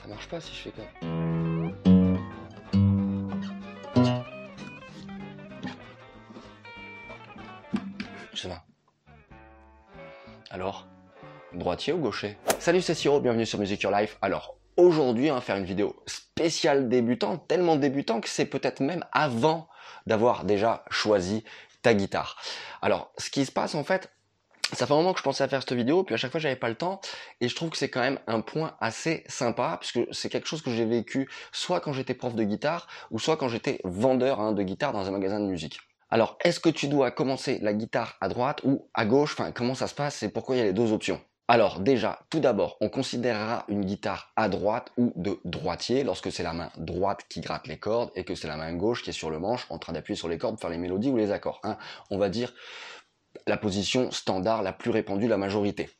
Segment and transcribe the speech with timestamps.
[0.00, 1.18] Ça marche pas si je fais comme.
[10.50, 10.86] Alors
[11.52, 12.36] Droitier ou gaucher?
[12.60, 14.18] Salut, c'est Siro, bienvenue sur Music Your Life.
[14.22, 19.04] Alors, aujourd'hui, on va faire une vidéo spéciale débutant, tellement débutant que c'est peut-être même
[19.12, 19.68] avant
[20.06, 21.44] d'avoir déjà choisi
[21.82, 22.36] ta guitare.
[22.82, 24.10] Alors, ce qui se passe en fait,
[24.72, 26.40] ça fait un moment que je pensais à faire cette vidéo, puis à chaque fois
[26.40, 27.00] j'avais pas le temps,
[27.40, 30.62] et je trouve que c'est quand même un point assez sympa, puisque c'est quelque chose
[30.62, 34.52] que j'ai vécu soit quand j'étais prof de guitare, ou soit quand j'étais vendeur hein,
[34.52, 35.78] de guitare dans un magasin de musique.
[36.10, 39.34] Alors, est-ce que tu dois commencer la guitare à droite ou à gauche?
[39.38, 41.20] Enfin, comment ça se passe et pourquoi il y a les deux options?
[41.50, 46.42] Alors déjà, tout d'abord, on considérera une guitare à droite ou de droitier lorsque c'est
[46.42, 49.14] la main droite qui gratte les cordes et que c'est la main gauche qui est
[49.14, 51.32] sur le manche en train d'appuyer sur les cordes pour faire les mélodies ou les
[51.32, 51.60] accords.
[51.64, 51.78] Hein.
[52.10, 52.52] On va dire
[53.48, 55.90] la position standard la plus répandue, la majorité.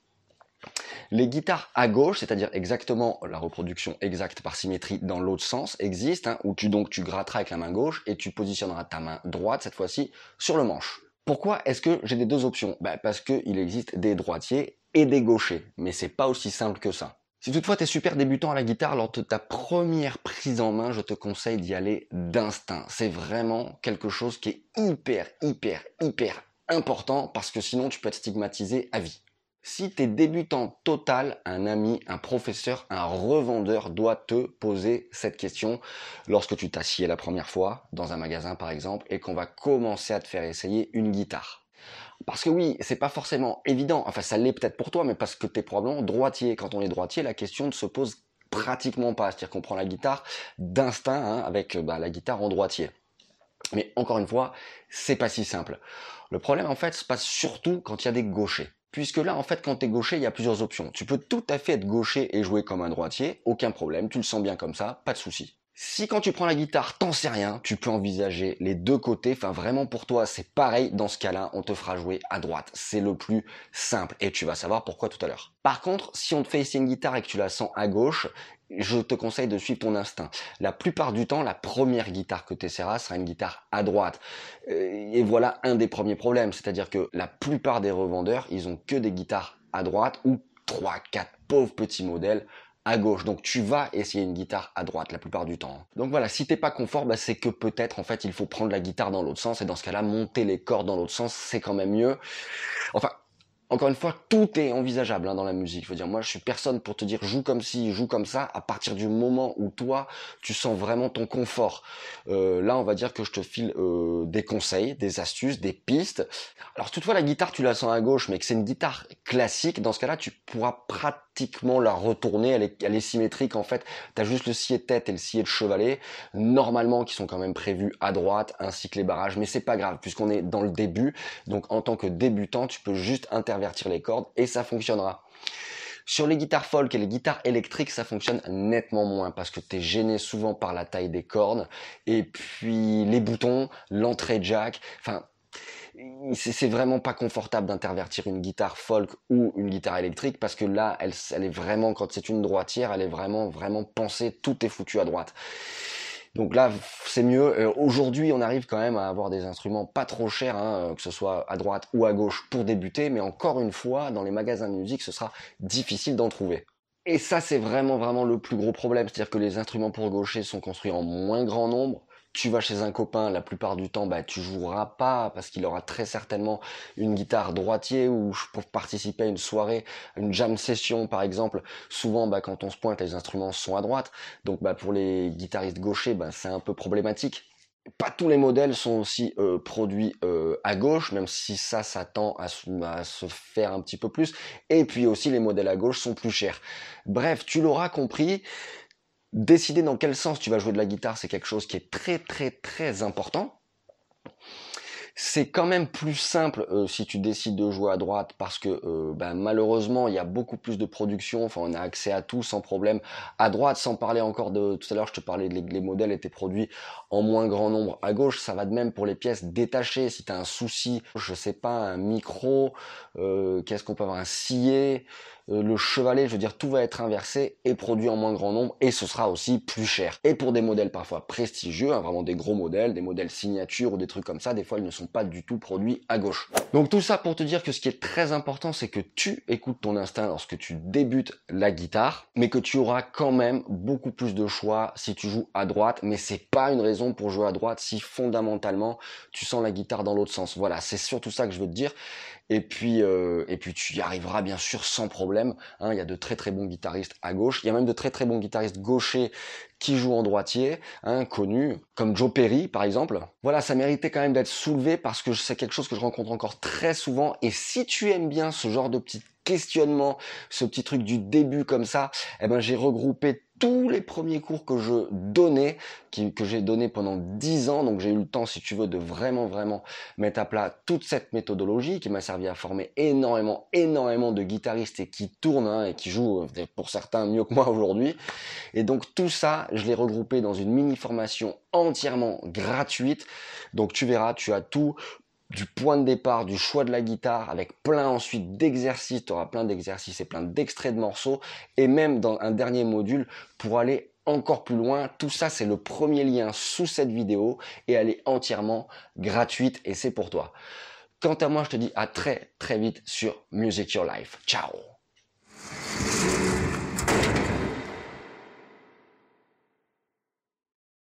[1.11, 6.31] Les guitares à gauche, c'est-à-dire exactement la reproduction exacte par symétrie dans l'autre sens, existent,
[6.31, 9.20] hein, où tu donc tu gratteras avec la main gauche et tu positionneras ta main
[9.25, 11.00] droite cette fois-ci sur le manche.
[11.25, 12.77] Pourquoi est-ce que j'ai des deux options?
[12.81, 16.92] Ben, Parce qu'il existe des droitiers et des gauchers, mais c'est pas aussi simple que
[16.92, 17.19] ça.
[17.41, 20.72] Si toutefois tu es super débutant à la guitare lors de ta première prise en
[20.72, 22.84] main, je te conseille d'y aller d'instinct.
[22.89, 28.08] C'est vraiment quelque chose qui est hyper, hyper, hyper important parce que sinon tu peux
[28.08, 29.22] être stigmatisé à vie.
[29.62, 35.36] Si tu es débutant total, un ami, un professeur, un revendeur doit te poser cette
[35.36, 35.80] question
[36.27, 40.14] lorsque tu t'assieds la première fois dans un magasin par exemple et qu'on va commencer
[40.14, 41.66] à te faire essayer une guitare.
[42.27, 44.05] Parce que oui, c'est pas forcément évident.
[44.06, 46.56] Enfin, ça l'est peut-être pour toi, mais parce que tu es probablement droitier.
[46.56, 49.30] Quand on est droitier, la question ne se pose pratiquement pas.
[49.30, 50.25] C'est-à-dire qu'on prend la guitare
[50.58, 52.91] d'instinct hein, avec bah, la guitare en droitier.
[53.72, 54.52] Mais encore une fois,
[54.88, 55.78] c'est pas si simple.
[56.30, 58.70] Le problème, en fait, se passe surtout quand il y a des gauchers.
[58.91, 60.91] Puisque là, en fait, quand tu es gaucher, il y a plusieurs options.
[60.92, 64.19] Tu peux tout à fait être gaucher et jouer comme un droitier, aucun problème, tu
[64.19, 65.59] le sens bien comme ça, pas de souci.
[65.81, 69.34] Si quand tu prends la guitare, t'en sais rien, tu peux envisager les deux côtés.
[69.34, 70.91] Enfin, vraiment pour toi, c'est pareil.
[70.91, 72.69] Dans ce cas-là, on te fera jouer à droite.
[72.72, 75.53] C'est le plus simple et tu vas savoir pourquoi tout à l'heure.
[75.62, 77.87] Par contre, si on te fait essayer une guitare et que tu la sens à
[77.87, 78.26] gauche,
[78.71, 80.31] je te conseille de suivre ton instinct.
[80.61, 84.21] La plupart du temps, la première guitare que tu essaieras sera une guitare à droite.
[84.69, 86.53] Euh, et voilà un des premiers problèmes.
[86.53, 90.97] C'est-à-dire que la plupart des revendeurs, ils ont que des guitares à droite ou trois,
[91.11, 92.47] quatre pauvres petits modèles
[92.84, 93.25] à gauche.
[93.25, 95.87] Donc tu vas essayer une guitare à droite la plupart du temps.
[95.97, 98.71] Donc voilà, si t'es pas confort, bah, c'est que peut-être en fait il faut prendre
[98.71, 101.35] la guitare dans l'autre sens et dans ce cas-là monter les cordes dans l'autre sens,
[101.35, 102.19] c'est quand même mieux.
[102.95, 103.11] Enfin,
[103.71, 105.84] encore une fois, tout est envisageable hein, dans la musique.
[105.84, 108.25] Je veux dire, moi, je suis personne pour te dire joue comme ci, joue comme
[108.25, 108.49] ça.
[108.55, 110.09] À partir du moment où toi,
[110.43, 111.83] tu sens vraiment ton confort,
[112.29, 115.75] euh, là, on va dire que je te file euh, des conseils, des astuces, des
[115.75, 116.27] pistes.
[116.77, 119.83] Alors, toutefois, la guitare, tu la sens à gauche, mais que c'est une guitare classique.
[119.83, 120.85] Dans ce cas-là, tu pourras
[121.82, 122.50] la retourner.
[122.50, 123.84] Elle est, elle est symétrique en fait.
[124.15, 126.00] T'as juste le scié de tête et le scié de chevalet,
[126.32, 129.37] normalement, qui sont quand même prévus à droite, ainsi que les barrages.
[129.37, 131.15] Mais c'est pas grave, puisqu'on est dans le début.
[131.47, 135.22] Donc, en tant que débutant, tu peux juste intervenir invertir les cordes et ça fonctionnera.
[136.06, 139.76] Sur les guitares folk et les guitares électriques, ça fonctionne nettement moins parce que tu
[139.76, 141.69] es gêné souvent par la taille des cordes
[142.06, 145.25] et puis les boutons, l'entrée jack, enfin
[146.34, 150.97] c'est vraiment pas confortable d'intervertir une guitare folk ou une guitare électrique parce que là
[151.00, 151.12] elle,
[151.44, 155.04] est vraiment quand c'est une droitière elle est vraiment vraiment pensée tout est foutu à
[155.04, 155.34] droite
[156.34, 156.70] donc là,
[157.04, 157.58] c'est mieux.
[157.58, 161.03] Euh, aujourd'hui, on arrive quand même à avoir des instruments pas trop chers, hein, que
[161.03, 164.31] ce soit à droite ou à gauche pour débuter, mais encore une fois, dans les
[164.31, 166.64] magasins de musique, ce sera difficile d'en trouver.
[167.06, 169.08] Et ça, c'est vraiment, vraiment le plus gros problème.
[169.08, 172.83] C'est-à-dire que les instruments pour gaucher sont construits en moins grand nombre, tu vas chez
[172.83, 176.61] un copain, la plupart du temps, bah, tu joueras pas parce qu'il aura très certainement
[176.97, 179.84] une guitare droitier ou pour participer à une soirée,
[180.16, 181.62] une jam session par exemple.
[181.88, 184.12] Souvent, bah, quand on se pointe, les instruments sont à droite.
[184.44, 187.44] Donc, bah, pour les guitaristes gauchers, bah, c'est un peu problématique.
[187.97, 192.05] Pas tous les modèles sont aussi euh, produits euh, à gauche, même si ça, ça
[192.05, 192.44] tend à,
[192.84, 194.35] à, se faire un petit peu plus.
[194.69, 196.61] Et puis aussi, les modèles à gauche sont plus chers.
[197.06, 198.43] Bref, tu l'auras compris,
[199.32, 201.90] Décider dans quel sens tu vas jouer de la guitare, c'est quelque chose qui est
[201.90, 203.60] très très très important.
[205.20, 209.12] C'est quand même plus simple euh, si tu décides de jouer à droite parce que
[209.14, 212.44] ben, malheureusement il y a beaucoup plus de production, enfin on a accès à tout
[212.44, 213.00] sans problème.
[213.36, 216.12] À droite, sans parler encore de tout à l'heure je te parlais les, les modèles
[216.12, 216.69] étaient produits
[217.10, 217.98] en moins grand nombre.
[218.00, 221.02] À gauche, ça va de même pour les pièces détachées, si tu as un souci,
[221.16, 222.72] je sais pas, un micro,
[223.16, 225.04] euh, qu'est-ce qu'on peut avoir, un scié,
[225.50, 228.53] euh, le chevalet, je veux dire, tout va être inversé et produit en moins grand
[228.53, 230.19] nombre et ce sera aussi plus cher.
[230.25, 233.97] Et pour des modèles parfois prestigieux, hein, vraiment des gros modèles, des modèles signature ou
[233.97, 236.50] des trucs comme ça, des fois ils ne sont pas du tout produits à gauche.
[236.73, 239.45] Donc tout ça pour te dire que ce qui est très important, c'est que tu
[239.49, 244.11] écoutes ton instinct lorsque tu débutes la guitare, mais que tu auras quand même beaucoup
[244.11, 247.47] plus de choix si tu joues à droite, mais c'est pas une raison pour jouer
[247.47, 248.99] à droite si fondamentalement
[249.33, 250.59] tu sens la guitare dans l'autre sens.
[250.59, 251.93] Voilà, c'est surtout ça que je veux te dire.
[252.50, 255.38] Et puis, euh, et puis tu y arriveras bien sûr sans problème.
[255.81, 255.93] Hein.
[255.93, 257.61] il y a de très très bons guitaristes à gauche.
[257.62, 259.32] Il y a même de très très bons guitaristes gauchers
[259.79, 263.20] qui jouent en droitier, hein, connus, comme Joe Perry par exemple.
[263.43, 266.32] Voilà, ça méritait quand même d'être soulevé parce que c'est quelque chose que je rencontre
[266.32, 267.37] encore très souvent.
[267.43, 270.19] Et si tu aimes bien ce genre de petites questionnement,
[270.50, 272.11] ce petit truc du début comme ça,
[272.43, 275.76] eh ben j'ai regroupé tous les premiers cours que je donnais,
[276.34, 278.99] que j'ai donné pendant 10 ans, donc j'ai eu le temps, si tu veux, de
[278.99, 279.82] vraiment, vraiment
[280.16, 285.00] mettre à plat toute cette méthodologie qui m'a servi à former énormément, énormément de guitaristes
[285.00, 288.16] et qui tournent hein, et qui jouent, euh, pour certains, mieux que moi aujourd'hui.
[288.75, 293.26] Et donc tout ça, je l'ai regroupé dans une mini formation entièrement gratuite.
[293.75, 294.94] Donc tu verras, tu as tout
[295.50, 299.47] du point de départ, du choix de la guitare, avec plein ensuite d'exercices, tu auras
[299.47, 301.41] plein d'exercices et plein d'extraits de morceaux,
[301.77, 305.09] et même dans un dernier module pour aller encore plus loin.
[305.19, 309.95] Tout ça, c'est le premier lien sous cette vidéo et elle est entièrement gratuite et
[309.95, 310.53] c'est pour toi.
[311.21, 314.39] Quant à moi, je te dis à très très vite sur Music Your Life.
[314.47, 314.71] Ciao